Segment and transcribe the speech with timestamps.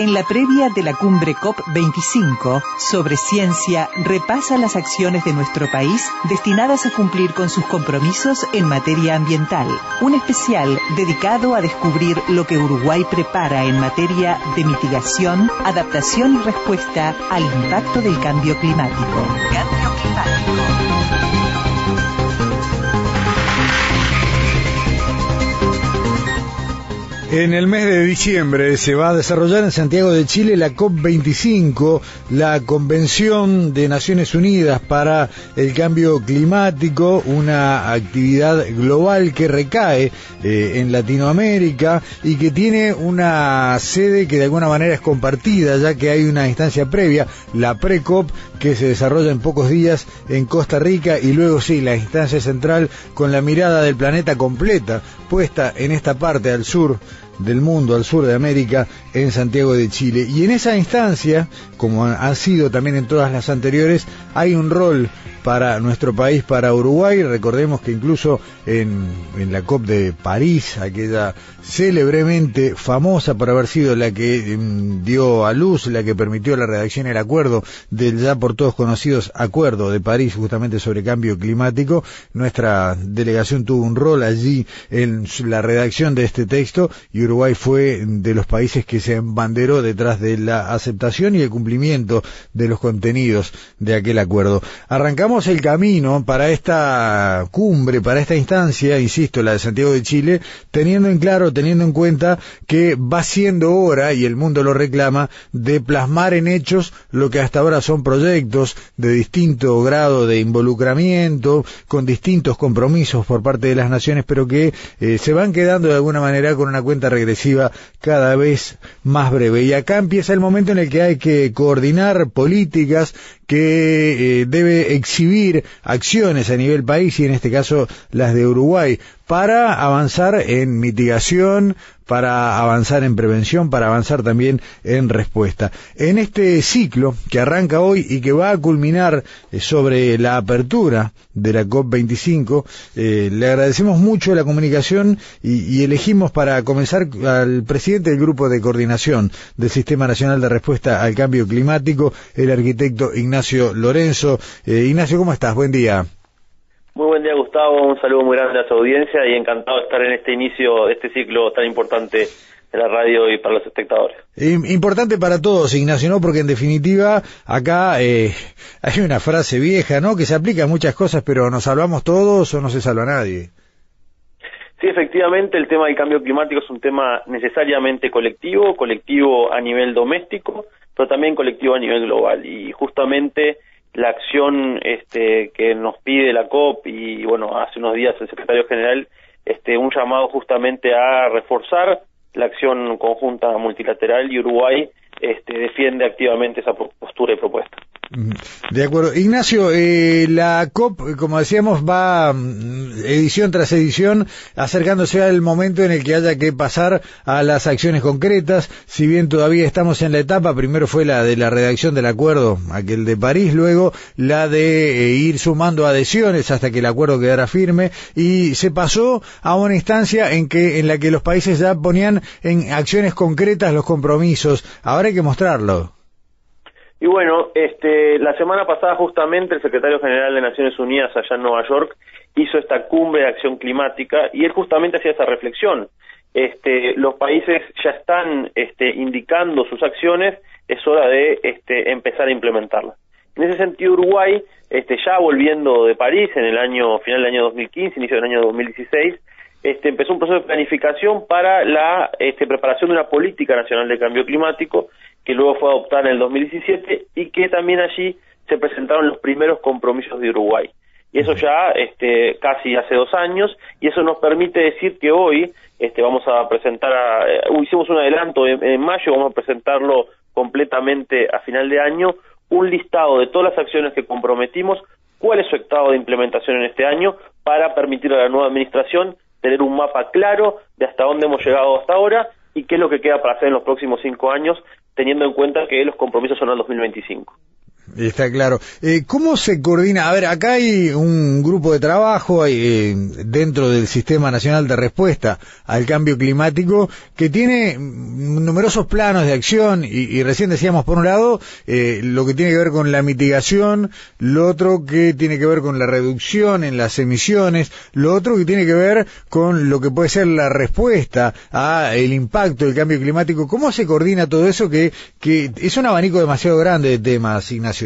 [0.00, 6.10] En la previa de la cumbre COP25 sobre ciencia repasa las acciones de nuestro país
[6.24, 9.68] destinadas a cumplir con sus compromisos en materia ambiental.
[10.00, 16.38] Un especial dedicado a descubrir lo que Uruguay prepara en materia de mitigación, adaptación y
[16.44, 19.26] respuesta al impacto del cambio climático.
[19.52, 20.69] Cambio climático.
[27.32, 32.00] En el mes de diciembre se va a desarrollar en Santiago de Chile la COP25,
[32.30, 40.10] la Convención de Naciones Unidas para el Cambio Climático, una actividad global que recae
[40.42, 45.94] eh, en Latinoamérica y que tiene una sede que de alguna manera es compartida, ya
[45.94, 48.28] que hay una instancia previa, la pre-COP,
[48.58, 52.90] que se desarrolla en pocos días en Costa Rica y luego sí, la instancia central
[53.14, 55.00] con la mirada del planeta completa
[55.30, 56.98] puesta en esta parte al sur
[57.44, 60.26] del mundo, al sur de América, en Santiago de Chile.
[60.28, 65.08] Y en esa instancia, como ha sido también en todas las anteriores, hay un rol
[65.42, 67.22] para nuestro país, para Uruguay.
[67.22, 69.06] Recordemos que incluso en,
[69.38, 75.46] en, la COP de París, aquella célebremente famosa por haber sido la que mm, dio
[75.46, 79.90] a luz, la que permitió la redacción del acuerdo del ya por todos conocidos Acuerdo
[79.90, 86.14] de París justamente sobre cambio climático, nuestra delegación tuvo un rol allí en la redacción
[86.14, 90.72] de este texto y Uruguay fue de los países que se embanderó detrás de la
[90.72, 92.22] aceptación y el cumplimiento
[92.52, 94.62] de los contenidos de aquel acuerdo.
[94.88, 100.40] Arrancamos el camino para esta cumbre, para esta instancia, insisto, la de Santiago de Chile,
[100.70, 105.30] teniendo en claro, teniendo en cuenta que va siendo hora, y el mundo lo reclama,
[105.52, 111.64] de plasmar en hechos lo que hasta ahora son proyectos de distinto grado de involucramiento,
[111.88, 115.94] con distintos compromisos por parte de las naciones, pero que eh, se van quedando de
[115.94, 119.62] alguna manera con una cuenta regresiva cada vez más breve.
[119.62, 123.14] Y acá empieza el momento en el que hay que coordinar políticas
[123.50, 129.00] que eh, debe exhibir acciones a nivel país y en este caso las de Uruguay
[129.26, 131.74] para avanzar en mitigación,
[132.10, 135.70] para avanzar en prevención, para avanzar también en respuesta.
[135.94, 139.22] En este ciclo que arranca hoy y que va a culminar
[139.52, 142.64] eh, sobre la apertura de la COP25,
[142.96, 148.60] eh, le agradecemos mucho la comunicación y, elegimos para comenzar al presidente del Grupo de
[148.60, 154.40] Coordinación del Sistema Nacional de Respuesta al Cambio Climático, el arquitecto Ignacio Lorenzo.
[154.66, 155.54] Eh, Ignacio, ¿cómo estás?
[155.54, 156.06] Buen día.
[156.94, 157.86] Muy buen día, Gustavo.
[157.86, 160.94] Un saludo muy grande a su audiencia y encantado de estar en este inicio de
[160.94, 162.26] este ciclo tan importante
[162.72, 164.16] de la radio y para los espectadores.
[164.36, 166.20] Importante para todos, Ignacio, ¿no?
[166.20, 168.30] Porque en definitiva acá eh,
[168.82, 170.16] hay una frase vieja, ¿no?
[170.16, 173.50] Que se aplica a muchas cosas, pero ¿nos salvamos todos o no se salva nadie?
[174.80, 179.92] Sí, efectivamente, el tema del cambio climático es un tema necesariamente colectivo, colectivo a nivel
[179.92, 180.64] doméstico,
[180.96, 182.46] pero también colectivo a nivel global.
[182.46, 183.58] Y justamente
[183.94, 188.66] la acción este, que nos pide la COP y bueno hace unos días el secretario
[188.66, 189.08] general
[189.44, 192.00] este un llamado justamente a reforzar
[192.34, 194.88] la acción conjunta multilateral y Uruguay
[195.20, 197.76] este, defiende activamente esa postura y propuesta.
[198.72, 199.14] De acuerdo.
[199.14, 204.26] Ignacio, eh, la COP, como decíamos, va mm, edición tras edición
[204.56, 208.68] acercándose al momento en el que haya que pasar a las acciones concretas.
[208.86, 212.58] Si bien todavía estamos en la etapa, primero fue la de la redacción del acuerdo,
[212.72, 217.46] aquel de París, luego la de eh, ir sumando adhesiones hasta que el acuerdo quedara
[217.46, 221.76] firme y se pasó a una instancia en que en la que los países ya
[221.76, 224.64] ponían en acciones concretas los compromisos.
[224.82, 225.99] Ahora hay que mostrarlo.
[227.00, 231.42] Y bueno, este, la semana pasada justamente el secretario general de Naciones Unidas allá en
[231.42, 231.96] Nueva York
[232.36, 235.88] hizo esta cumbre de acción climática y él justamente hacía esa reflexión.
[236.34, 240.38] Este, los países ya están este, indicando sus acciones,
[240.68, 242.96] es hora de este, empezar a implementarlas.
[243.34, 247.44] En ese sentido, Uruguay, este, ya volviendo de París en el año final del año
[247.44, 249.14] 2015, inicio del año 2016,
[249.62, 253.98] este, empezó un proceso de planificación para la este, preparación de una política nacional de
[253.98, 254.88] cambio climático
[255.24, 258.16] que luego fue adoptada en el 2017 y que también allí
[258.48, 260.70] se presentaron los primeros compromisos de Uruguay.
[261.12, 265.52] Y eso ya este, casi hace dos años, y eso nos permite decir que hoy
[265.78, 270.06] este, vamos a presentar, a, eh, hicimos un adelanto en, en mayo, vamos a presentarlo
[270.32, 272.14] completamente a final de año,
[272.48, 274.78] un listado de todas las acciones que comprometimos
[275.18, 279.16] cuál es su estado de implementación en este año para permitir a la nueva administración
[279.40, 282.88] tener un mapa claro de hasta dónde hemos llegado hasta ahora y qué es lo
[282.88, 284.58] que queda para hacer en los próximos cinco años,
[284.94, 287.34] teniendo en cuenta que los compromisos son al 2025.
[287.96, 288.60] Está claro.
[288.82, 290.08] Eh, ¿Cómo se coordina?
[290.08, 292.94] A ver, acá hay un grupo de trabajo eh,
[293.24, 299.84] dentro del Sistema Nacional de Respuesta al Cambio Climático que tiene numerosos planos de acción
[299.84, 303.90] y, recién decíamos, por un lado, eh, lo que tiene que ver con la mitigación,
[304.18, 308.44] lo otro que tiene que ver con la reducción en las emisiones, lo otro que
[308.44, 313.00] tiene que ver con lo que puede ser la respuesta a el impacto del cambio
[313.00, 313.48] climático.
[313.48, 317.79] ¿Cómo se coordina todo eso que, que es un abanico demasiado grande de temas, Ignacio?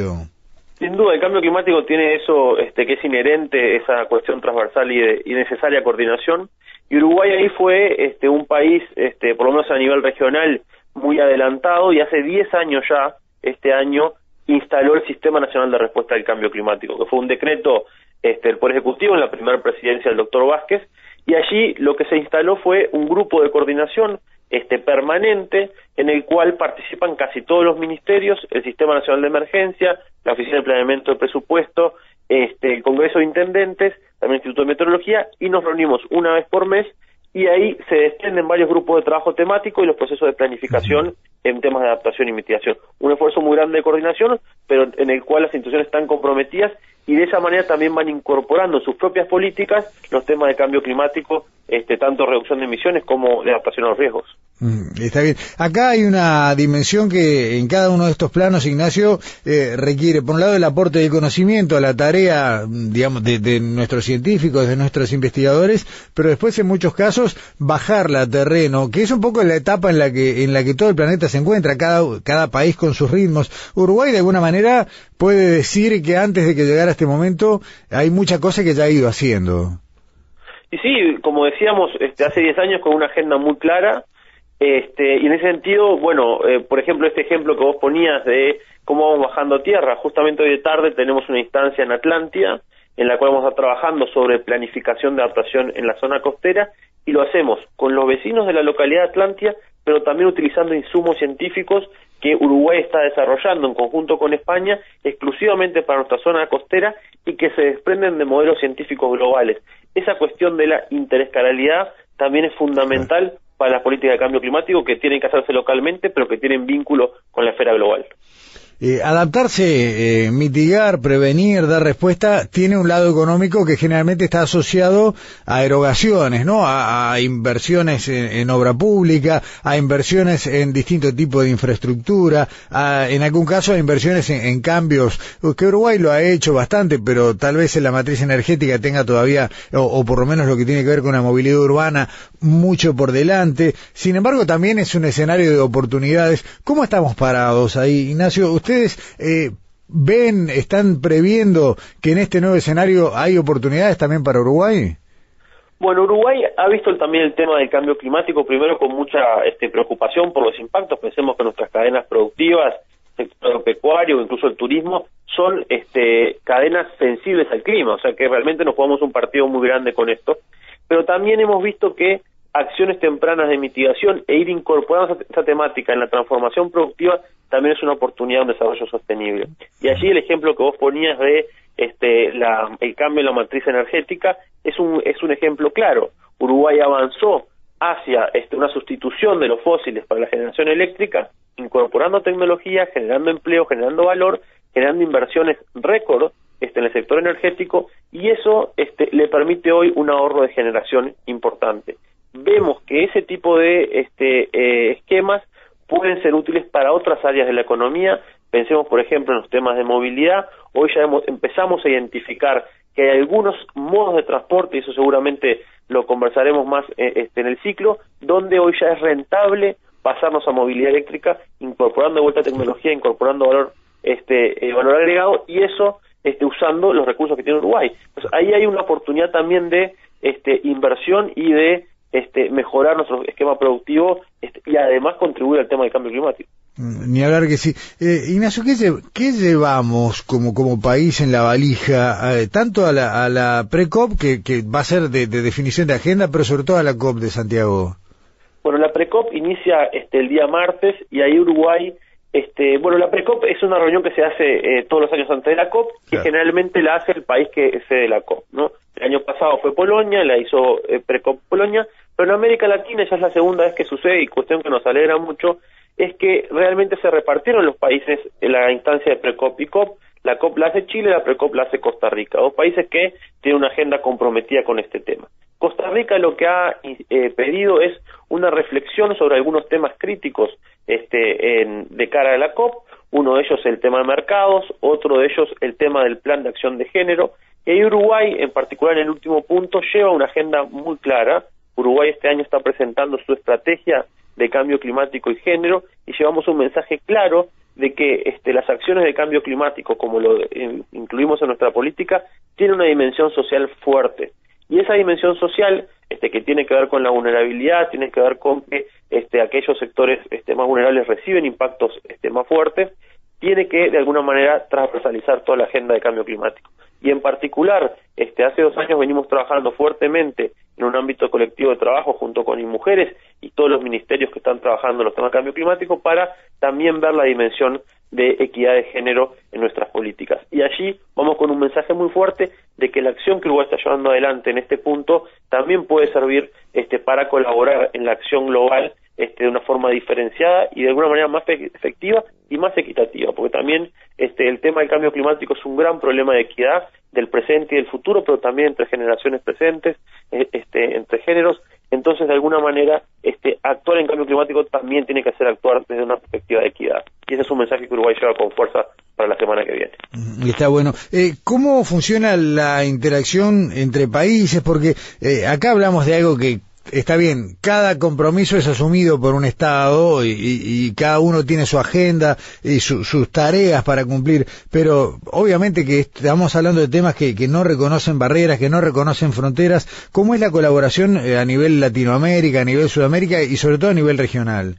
[0.79, 5.32] Sin duda, el cambio climático tiene eso este, que es inherente, esa cuestión transversal y,
[5.32, 6.49] necesaria coordinación.
[6.91, 10.61] Y Uruguay ahí fue este, un país, este, por lo menos a nivel regional,
[10.94, 14.12] muy adelantado y hace 10 años ya, este año,
[14.46, 17.85] instaló el Sistema Nacional de Respuesta al Cambio Climático, que fue un decreto
[18.23, 20.82] este, del Poder Ejecutivo en la primera presidencia del doctor Vázquez,
[21.26, 24.19] y allí lo que se instaló fue un grupo de coordinación
[24.56, 29.98] este permanente en el cual participan casi todos los ministerios, el Sistema Nacional de Emergencia,
[30.24, 31.94] la Oficina de Planeamiento de Presupuesto,
[32.28, 36.46] este, el Congreso de Intendentes, también el Instituto de Meteorología, y nos reunimos una vez
[36.48, 36.86] por mes
[37.34, 41.60] y ahí se desprenden varios grupos de trabajo temático y los procesos de planificación en
[41.60, 42.76] temas de adaptación y mitigación.
[43.00, 46.72] Un esfuerzo muy grande de coordinación, pero en el cual las instituciones están comprometidas
[47.06, 51.46] y de esa manera también van incorporando sus propias políticas los temas de cambio climático,
[51.68, 54.24] este, tanto reducción de emisiones como de adaptación a los riesgos.
[54.60, 55.36] Mm, está bien.
[55.58, 60.36] Acá hay una dimensión que en cada uno de estos planos, Ignacio, eh, requiere, por
[60.36, 65.12] un lado, el aporte de conocimiento a la tarea, digamos, de, nuestros científicos, de nuestros
[65.12, 69.90] investigadores, pero después, en muchos casos, bajarla a terreno, que es un poco la etapa
[69.90, 72.94] en la que, en la que todo el planeta se encuentra, cada, cada país con
[72.94, 73.50] sus ritmos.
[73.74, 74.86] Uruguay, de alguna manera,
[75.19, 78.90] puede decir que antes de que llegara este momento, hay mucha cosa que ya ha
[78.90, 79.78] ido haciendo.
[80.70, 84.05] Y sí, como decíamos, este, hace 10 años con una agenda muy clara,
[84.58, 88.61] este, y en ese sentido, bueno, eh, por ejemplo, este ejemplo que vos ponías de
[88.84, 92.61] cómo vamos bajando tierra, justamente hoy de tarde tenemos una instancia en Atlántida
[92.96, 96.70] en la cual vamos a estar trabajando sobre planificación de adaptación en la zona costera
[97.05, 101.19] y lo hacemos con los vecinos de la localidad de Atlántida, pero también utilizando insumos
[101.19, 101.84] científicos
[102.25, 106.94] que Uruguay está desarrollando en conjunto con España exclusivamente para nuestra zona costera
[107.26, 109.59] y que se desprenden de modelos científicos globales.
[109.94, 114.97] Esa cuestión de la interescalabilidad también es fundamental para las políticas de cambio climático que
[114.97, 118.06] tienen que hacerse localmente, pero que tienen vínculo con la esfera global.
[118.86, 125.14] Eh, adaptarse, eh, mitigar, prevenir, dar respuesta, tiene un lado económico que generalmente está asociado
[125.46, 126.64] a erogaciones, ¿no?
[126.66, 132.46] A, inversiones en, obra pública, a inversiones en distintos tipos de infraestructura,
[133.08, 135.19] en algún caso a inversiones en, cambios,
[135.56, 139.50] que Uruguay lo ha hecho bastante, pero tal vez en la matriz energética tenga todavía,
[139.72, 142.10] o, por lo menos lo que tiene que ver con la movilidad urbana,
[142.40, 143.75] mucho por delante.
[143.94, 146.44] Sin embargo, también es un escenario de oportunidades.
[146.64, 148.52] ¿Cómo estamos parados ahí, Ignacio?
[148.75, 149.50] ¿Ustedes eh,
[149.87, 154.97] ven, están previendo que en este nuevo escenario hay oportunidades también para Uruguay?
[155.79, 160.32] Bueno, Uruguay ha visto también el tema del cambio climático, primero con mucha este, preocupación
[160.32, 160.99] por los impactos.
[160.99, 162.75] Pensemos que nuestras cadenas productivas,
[163.17, 168.26] el sector agropecuario, incluso el turismo, son este, cadenas sensibles al clima, o sea que
[168.26, 170.38] realmente nos jugamos un partido muy grande con esto.
[170.88, 172.23] Pero también hemos visto que
[172.54, 177.20] acciones tempranas de mitigación e ir incorporando esa, temática en la transformación productiva
[177.50, 179.49] también es una oportunidad de un desarrollo sostenible.
[179.82, 181.46] Y allí el ejemplo que vos ponías de
[181.76, 186.11] este, la, el cambio en la matriz energética es un, es un ejemplo claro.
[186.38, 187.46] Uruguay avanzó
[187.80, 193.66] hacia este, una sustitución de los fósiles para la generación eléctrica, incorporando tecnología, generando empleo,
[193.66, 194.40] generando valor,
[194.73, 200.08] generando inversiones récord este, en el sector energético y eso este, le permite hoy un
[200.08, 201.96] ahorro de generación importante
[202.35, 205.43] vemos que ese tipo de este, eh, esquemas
[205.87, 208.21] pueden ser útiles para otras áreas de la economía.
[208.50, 210.47] Pensemos, por ejemplo, en los temas de movilidad.
[210.73, 212.64] Hoy ya empezamos a identificar
[212.95, 217.49] que hay algunos modos de transporte, y eso seguramente lo conversaremos más eh, este, en
[217.49, 222.93] el ciclo, donde hoy ya es rentable pasarnos a movilidad eléctrica, incorporando de vuelta tecnología,
[222.93, 223.73] incorporando valor,
[224.03, 227.91] este, eh, valor agregado, y eso este, usando los recursos que tiene Uruguay.
[228.14, 233.59] Pues ahí hay una oportunidad también de este, inversión y de este, mejorar nuestro esquema
[233.59, 236.49] productivo este, y además contribuir al tema del cambio climático.
[236.76, 237.75] Mm, ni hablar que sí.
[238.00, 238.62] Eh, Ignacio,
[239.12, 244.12] ¿qué, llevamos como, como país en la valija, eh, tanto a la, a la pre-COP,
[244.16, 247.16] que, que va a ser de, definición de agenda, pero sobre todo a la COP
[247.16, 247.97] de Santiago?
[248.62, 251.92] Bueno, la pre-COP inicia este, el día martes y ahí Uruguay
[252.35, 255.52] Este, bueno, la PRECOP es una reunión que se hace eh, todos los años antes
[255.52, 258.73] de la COP y generalmente la hace el país que de la COP, ¿no?
[258.97, 263.16] El año pasado fue Polonia, la hizo eh, PRECOP Polonia, pero en América Latina ya
[263.16, 265.59] es la segunda vez que sucede y cuestión que nos alegra mucho
[265.97, 269.99] es que realmente se repartieron los países en la instancia de PRECOP y COP.
[270.23, 273.59] La COP la hace Chile, la PRECOP la hace Costa Rica, dos países que tienen
[273.59, 275.28] una agenda comprometida con este tema.
[275.59, 277.97] Costa Rica lo que ha eh, pedido es
[278.28, 280.50] una reflexión sobre algunos temas críticos
[280.87, 285.18] este, en, de cara a la COP, uno de ellos el tema de mercados, otro
[285.18, 287.35] de ellos el tema del plan de acción de género,
[287.66, 291.44] y Uruguay, en particular en el último punto, lleva una agenda muy clara.
[291.76, 296.59] Uruguay este año está presentando su estrategia de cambio climático y género y llevamos un
[296.59, 301.49] mensaje claro de que este, las acciones de cambio climático, como lo eh, incluimos en
[301.49, 302.25] nuestra política,
[302.57, 304.33] tienen una dimensión social fuerte.
[304.69, 308.38] Y esa dimensión social, este, que tiene que ver con la vulnerabilidad, tiene que ver
[308.38, 312.93] con que este, aquellos sectores este, más vulnerables reciben impactos este, más fuertes,
[313.40, 316.71] tiene que de alguna manera transversalizar toda la agenda de cambio climático.
[317.04, 321.76] Y en particular, este, hace dos años venimos trabajando fuertemente en un ámbito colectivo de
[321.76, 325.37] trabajo junto con mujeres y todos los ministerios que están trabajando en los temas de
[325.37, 330.40] cambio climático para también ver la dimensión de equidad de género en nuestras políticas.
[330.50, 333.76] Y allí vamos con un mensaje muy fuerte de que la acción que Uruguay está
[333.84, 338.94] llevando adelante en este punto también puede servir este, para colaborar en la acción global
[339.16, 343.56] este, de una forma diferenciada y de alguna manera más efectiva y más equitativa, porque
[343.56, 347.75] también este, el tema del cambio climático es un gran problema de equidad del presente
[347.75, 349.97] y del futuro, pero también entre generaciones presentes,
[350.33, 351.61] eh, este, entre géneros.
[351.90, 356.02] Entonces, de alguna manera, este, actuar en cambio climático también tiene que ser actuar desde
[356.02, 357.04] una perspectiva de equidad.
[357.28, 359.92] Y ese es un mensaje que Uruguay lleva con fuerza para la semana que viene.
[360.12, 360.92] Mm, está bueno.
[361.12, 364.61] Eh, ¿Cómo funciona la interacción entre países?
[364.62, 366.59] Porque eh, acá hablamos de algo que
[366.94, 372.36] está bien, cada compromiso es asumido por un Estado y, cada uno tiene su agenda
[372.62, 378.18] y sus tareas para cumplir, pero obviamente que estamos hablando de temas que, no reconocen
[378.18, 379.86] barreras, que no reconocen fronteras.
[380.12, 383.94] ¿Cómo es la colaboración eh, a nivel Latinoamérica, a nivel Sudamérica y sobre todo a
[383.94, 384.76] nivel regional?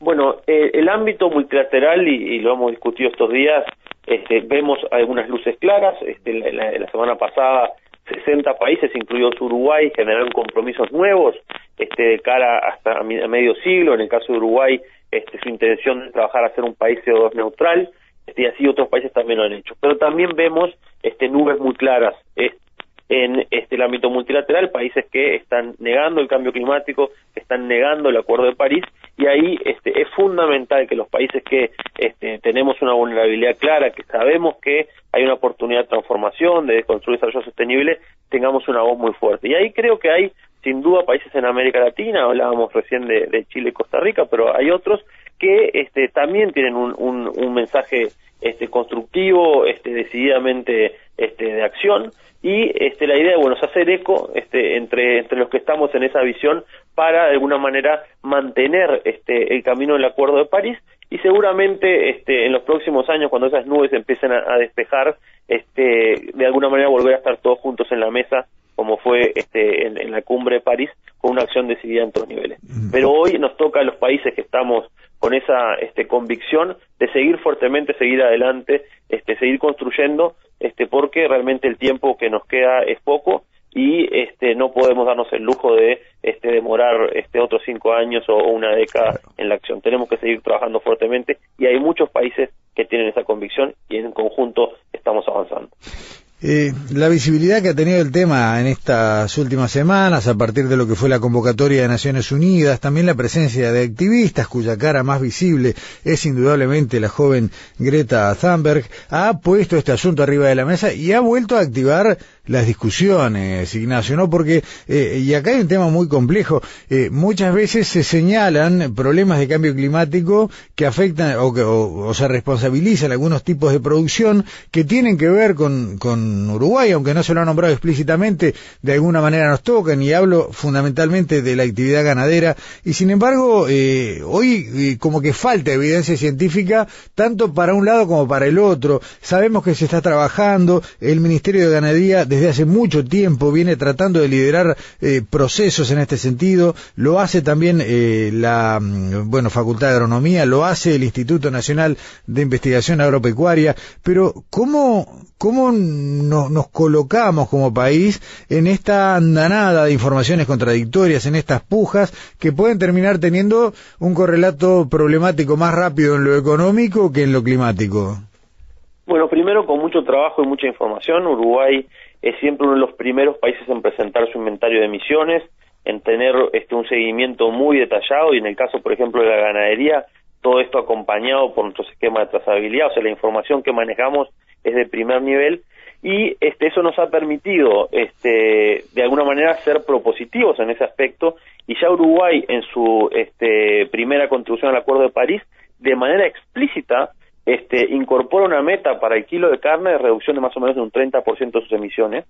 [0.00, 3.64] Bueno, eh, el ámbito multilateral, y, lo hemos discutido estos días,
[4.06, 5.94] este, vemos algunas luces claras.
[6.02, 7.70] Este, la semana pasada
[8.10, 11.36] 60 países, incluidos Uruguay, generaron compromisos nuevos
[11.78, 13.94] este, de cara hasta a medio siglo.
[13.94, 17.34] En el caso de Uruguay, este, su intención de trabajar a ser un país CO2
[17.34, 17.90] neutral,
[18.26, 19.74] este, y así otros países también lo han hecho.
[19.80, 20.70] Pero también vemos
[21.02, 22.14] este, nubes muy claras
[23.10, 28.08] en este, el ámbito multilateral, países que están negando el cambio climático, que están negando
[28.08, 28.84] el Acuerdo de París,
[29.18, 34.04] y ahí este, es fundamental que los países que este, tenemos una vulnerabilidad clara, que
[34.04, 37.98] sabemos que hay una oportunidad de transformación, de construir desarrollo sostenible,
[38.28, 39.48] tengamos una voz muy fuerte.
[39.48, 43.70] Y ahí creo que hay, sin duda, países en América Latina, hablábamos recién de, Chile
[43.70, 45.04] y Costa Rica, pero hay otros
[45.36, 52.10] que este, también tienen un, un mensaje este, constructivo, este, decididamente este, de acción.
[52.42, 56.04] Y este, la idea bueno es hacer eco este, entre, entre los que estamos en
[56.04, 60.78] esa visión para de alguna manera mantener este, el camino del Acuerdo de París.
[61.10, 65.16] Y seguramente este, en los próximos años cuando esas nubes empiecen a, despejar
[65.48, 69.86] este, de alguna manera volver a estar todos juntos en la mesa como fue este,
[69.86, 72.58] en, en la cumbre de París con una acción decidida en todos niveles.
[72.90, 77.38] Pero hoy nos toca a los países que estamos con esa este, convicción de seguir
[77.38, 82.98] fuertemente, seguir adelante, este, seguir construyendo, este, porque realmente el tiempo que nos queda es
[83.02, 88.28] poco y este, no podemos darnos el lujo de este, demorar este, otros cinco años
[88.28, 89.80] o, una década en la acción.
[89.82, 94.10] Tenemos que seguir trabajando fuertemente y hay muchos países que tienen esa convicción y en
[94.12, 95.68] conjunto estamos avanzando.
[96.42, 100.76] Eh, la visibilidad que ha tenido el tema en estas últimas semanas, a partir de
[100.78, 105.02] lo que fue la convocatoria de Naciones Unidas, también la presencia de activistas cuya cara
[105.02, 110.64] más visible es indudablemente la joven Greta Thunberg, ha puesto este asunto arriba de la
[110.64, 112.16] mesa y ha vuelto a activar
[112.46, 114.28] las discusiones, Ignacio, ¿no?
[114.28, 119.38] Porque, eh, y acá hay un tema muy complejo, eh, muchas veces se señalan problemas
[119.38, 124.84] de cambio climático que afectan o, que, o, se responsabilizan algunos tipos de producción que
[124.84, 129.20] tienen que ver con, con Uruguay, aunque no se lo han nombrado explícitamente, de alguna
[129.20, 134.68] manera nos tocan, y hablo fundamentalmente de la actividad ganadera, y sin embargo, eh, hoy
[134.74, 139.00] eh, como que falta evidencia científica, tanto para un lado como para el otro.
[139.20, 144.20] Sabemos que se está trabajando, el Ministerio de Ganadería desde hace mucho tiempo viene tratando
[144.20, 149.88] de liderar eh, procesos en este sentido, lo hace también eh, la mm, bueno, Facultad
[149.88, 157.48] de Agronomía, lo hace el Instituto Nacional de Investigación Agropecuaria, pero ¿cómo, ¿cómo nos colocamos
[157.48, 163.74] como país en esta andanada de informaciones contradictorias, en estas pujas que pueden terminar teniendo
[163.98, 168.18] un correlato problemático más rápido en lo económico que en lo climático?
[169.10, 171.84] Bueno, primero con mucho trabajo y mucha información, Uruguay
[172.22, 175.42] es siempre uno de los primeros países en presentar su inventario de emisiones,
[175.84, 179.38] en tener este, un seguimiento muy detallado y en el caso, por ejemplo, de la
[179.38, 180.04] ganadería,
[180.40, 184.28] todo esto acompañado por nuestro esquema de trazabilidad, o sea, la información que manejamos
[184.62, 185.62] es de primer nivel
[186.04, 191.34] y este, eso nos ha permitido este, de alguna manera ser propositivos en ese aspecto
[191.66, 195.42] y ya Uruguay en su este, primera contribución al Acuerdo de París
[195.80, 197.10] de manera explícita
[197.46, 200.76] este, incorpora una meta para el kilo de carne de reducción de más o menos
[200.76, 202.24] de un 30% de sus emisiones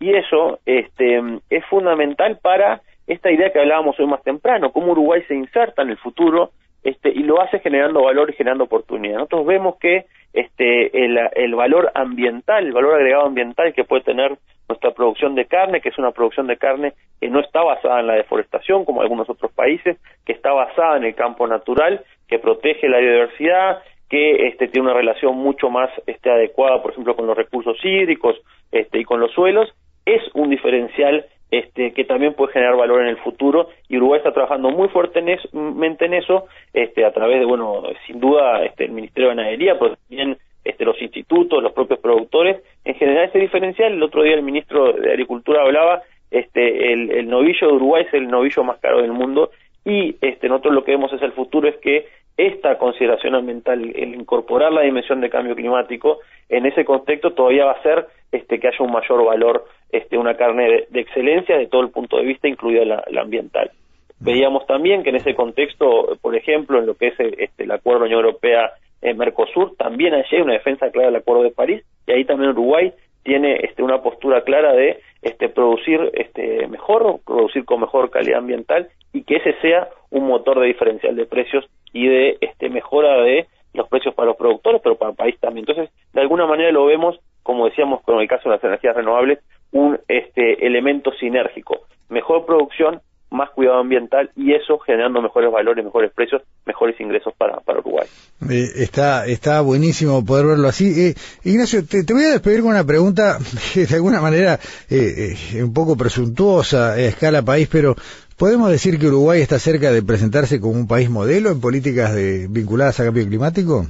[0.00, 5.22] y eso este, es fundamental para esta idea que hablábamos hoy más temprano, cómo Uruguay
[5.28, 6.50] se inserta en el futuro
[6.82, 9.16] este, y lo hace generando valor y generando oportunidad.
[9.16, 14.36] Nosotros vemos que este, el, el valor ambiental, el valor agregado ambiental que puede tener
[14.68, 18.06] nuestra producción de carne, que es una producción de carne que no está basada en
[18.06, 22.88] la deforestación como algunos otros países, que está basada en el campo natural, que protege
[22.88, 23.82] la biodiversidad,
[24.14, 28.36] que este, tiene una relación mucho más este, adecuada, por ejemplo, con los recursos hídricos
[28.70, 29.74] este, y con los suelos,
[30.06, 34.32] es un diferencial este, que también puede generar valor en el futuro y Uruguay está
[34.32, 39.30] trabajando muy fuertemente en eso este, a través de, bueno, sin duda este, el Ministerio
[39.30, 42.62] de Ganadería, pero también este, los institutos, los propios productores.
[42.84, 47.66] En general ese diferencial, el otro día el ministro de Agricultura hablaba, este, el, novillo
[47.66, 49.50] de Uruguay es el novillo más caro del mundo
[49.84, 52.06] y este, nosotros lo que vemos es el futuro es que
[52.36, 57.72] esta consideración ambiental, el incorporar la dimensión de cambio climático, en ese contexto todavía va
[57.72, 61.82] a ser este, que haya un mayor valor, este, una carne de, excelencia de todo
[61.82, 63.70] el punto de vista, incluida la, ambiental.
[64.18, 68.04] Veíamos también que en ese contexto, por ejemplo, en lo que es este, el acuerdo
[68.04, 68.72] Unión Europea
[69.02, 73.56] Mercosur, también hay una defensa clara del Acuerdo de París, y ahí también Uruguay tiene
[73.62, 79.22] este, una postura clara de este, producir este, mejor, producir con mejor calidad ambiental y
[79.24, 83.88] que ese sea un motor de diferencial de precios y de este, mejora de los
[83.88, 85.64] precios para los productores, pero para el país también.
[85.66, 89.38] Entonces, de alguna manera lo vemos, como decíamos con el caso de las energías renovables,
[89.72, 91.80] un este, elemento sinérgico.
[92.08, 97.56] Mejor producción, más cuidado ambiental y eso generando mejores valores, mejores precios, mejores ingresos para,
[97.60, 98.06] para Uruguay.
[98.48, 101.08] Eh, está, está buenísimo poder verlo así.
[101.08, 103.38] Eh, Ignacio, te, voy a despedir con una pregunta
[103.74, 107.96] de alguna manera eh, un poco presuntuosa a escala país, pero
[108.38, 112.46] ¿podemos decir que Uruguay está cerca de presentarse como un país modelo en políticas de,
[112.48, 113.84] vinculadas a cambio climático?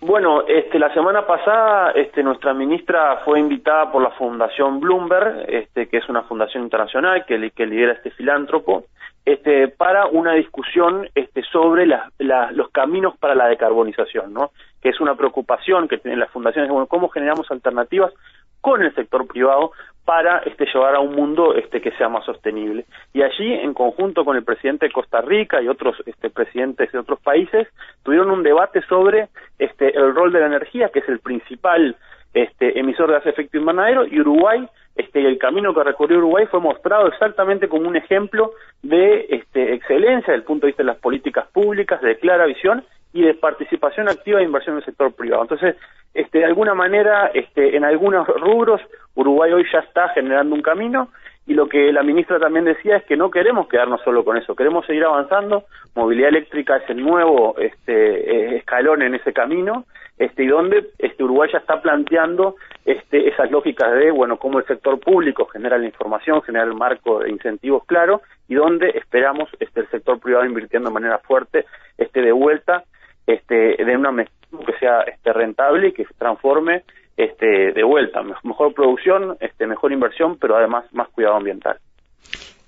[0.00, 5.88] Bueno, este, la semana pasada este, nuestra ministra fue invitada por la Fundación Bloomberg, este,
[5.88, 8.84] que es una fundación internacional que, lidera este filántropo,
[9.24, 14.50] este, para una discusión este, sobre los caminos para la decarbonización, ¿no?
[14.80, 18.12] que es una preocupación que tienen las fundaciones, bueno, cómo generamos alternativas
[18.60, 19.72] con el sector privado
[20.06, 22.86] para este, llevar a un mundo este, que sea más sostenible.
[23.12, 26.98] Y allí, en conjunto con el presidente de Costa Rica y otros este, presidentes de
[27.00, 27.66] otros países,
[28.04, 31.96] tuvieron un debate sobre este, el rol de la energía, que es el principal
[32.32, 34.64] este, emisor de gas efecto invernadero, y Uruguay,
[34.94, 40.32] este, el camino que recorrió Uruguay fue mostrado exactamente como un ejemplo de este, excelencia
[40.32, 42.84] desde el punto de vista de las políticas públicas, de clara visión
[43.16, 45.42] y de participación activa de inversión en el sector privado.
[45.42, 45.76] Entonces,
[46.12, 48.82] este, de alguna manera, este, en algunos rubros,
[49.14, 51.08] Uruguay hoy ya está generando un camino
[51.46, 54.54] y lo que la ministra también decía es que no queremos quedarnos solo con eso,
[54.54, 55.64] queremos seguir avanzando.
[55.94, 59.86] Movilidad eléctrica es el nuevo este, eh, escalón en ese camino,
[60.18, 64.66] este, y donde este, Uruguay ya está planteando este, esas lógicas de, bueno, cómo el
[64.66, 69.80] sector público genera la información, genera el marco de incentivos claro, y donde esperamos este,
[69.80, 71.64] el sector privado invirtiendo de manera fuerte
[71.96, 72.84] este, de vuelta
[73.26, 76.84] este, de una que sea este, rentable y que se transforme
[77.16, 78.22] este, de vuelta.
[78.42, 81.78] Mejor producción, este, mejor inversión, pero además más cuidado ambiental.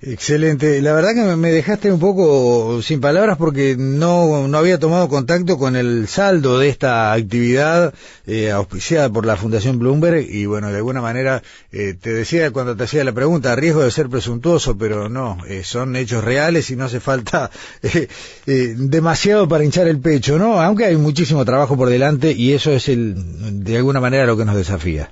[0.01, 0.81] Excelente.
[0.81, 5.59] La verdad que me dejaste un poco sin palabras porque no, no había tomado contacto
[5.59, 7.93] con el saldo de esta actividad
[8.25, 12.77] eh, auspiciada por la Fundación Bloomberg y bueno, de alguna manera eh, te decía cuando
[12.77, 16.77] te hacía la pregunta, riesgo de ser presuntuoso, pero no, eh, son hechos reales y
[16.77, 17.51] no hace falta
[18.47, 20.61] demasiado para hinchar el pecho, ¿no?
[20.61, 24.45] Aunque hay muchísimo trabajo por delante y eso es el, de alguna manera lo que
[24.45, 25.11] nos desafía.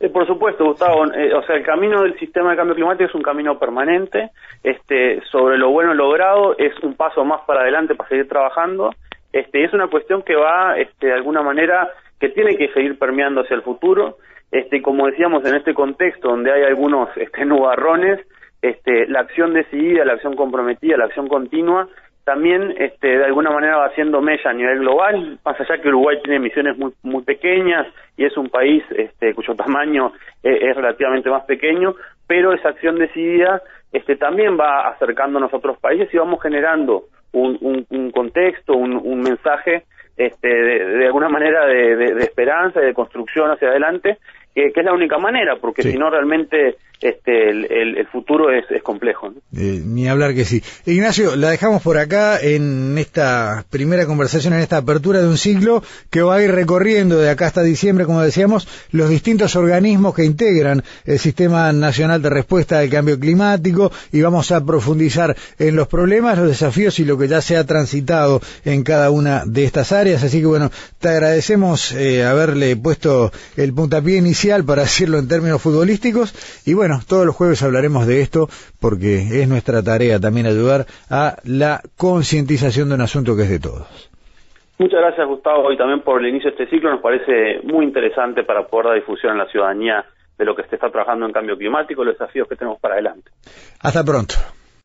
[0.00, 1.12] Eh, por supuesto, Gustavo.
[1.12, 4.30] Eh, o sea, el camino del sistema de cambio climático es un camino permanente.
[4.62, 8.94] Este, sobre lo bueno logrado es un paso más para adelante para seguir trabajando.
[9.32, 13.40] Este, es una cuestión que va, este, de alguna manera, que tiene que seguir permeando
[13.40, 14.18] hacia el futuro.
[14.50, 18.20] Este, como decíamos, en este contexto donde hay algunos este, nubarrones,
[18.62, 21.88] este, la acción decidida, la acción comprometida, la acción continua
[22.28, 26.18] también este, de alguna manera va haciendo mella a nivel global, más allá que Uruguay
[26.22, 27.86] tiene emisiones muy, muy pequeñas
[28.18, 30.12] y es un país este, cuyo tamaño
[30.42, 31.94] es, es relativamente más pequeño,
[32.26, 33.62] pero esa acción decidida
[33.94, 39.20] este, también va acercándonos a otros países y vamos generando un, un, contexto, un, un
[39.22, 39.84] mensaje
[40.18, 44.18] este, de, alguna manera de, de, esperanza y de construcción hacia adelante,
[44.54, 49.32] que, es la única manera, porque si no realmente este, el, futuro es, complejo.
[49.56, 50.62] Eh, ni hablar que sí.
[50.86, 55.82] Ignacio, la dejamos por acá en esta primera conversación, en esta apertura de un ciclo
[56.10, 60.24] que va a ir recorriendo de acá hasta diciembre, como decíamos, los distintos organismos que
[60.24, 65.88] integran el Sistema Nacional de Respuesta al Cambio Climático y vamos a profundizar en los
[65.88, 69.92] problemas, los desafíos y lo que ya se ha transitado en cada una de estas
[69.92, 70.24] áreas.
[70.24, 75.62] Así que bueno, te agradecemos eh, haberle puesto el puntapié inicial, para decirlo en términos
[75.62, 76.34] futbolísticos,
[76.64, 78.48] y bueno, bueno, todos los jueves hablaremos de esto
[78.80, 83.60] porque es nuestra tarea también ayudar a la concientización de un asunto que es de
[83.60, 84.10] todos.
[84.78, 86.90] Muchas gracias Gustavo y también por el inicio de este ciclo.
[86.90, 90.02] Nos parece muy interesante para poder dar difusión en la ciudadanía
[90.38, 92.94] de lo que se está trabajando en cambio climático y los desafíos que tenemos para
[92.94, 93.30] adelante.
[93.82, 94.36] Hasta pronto.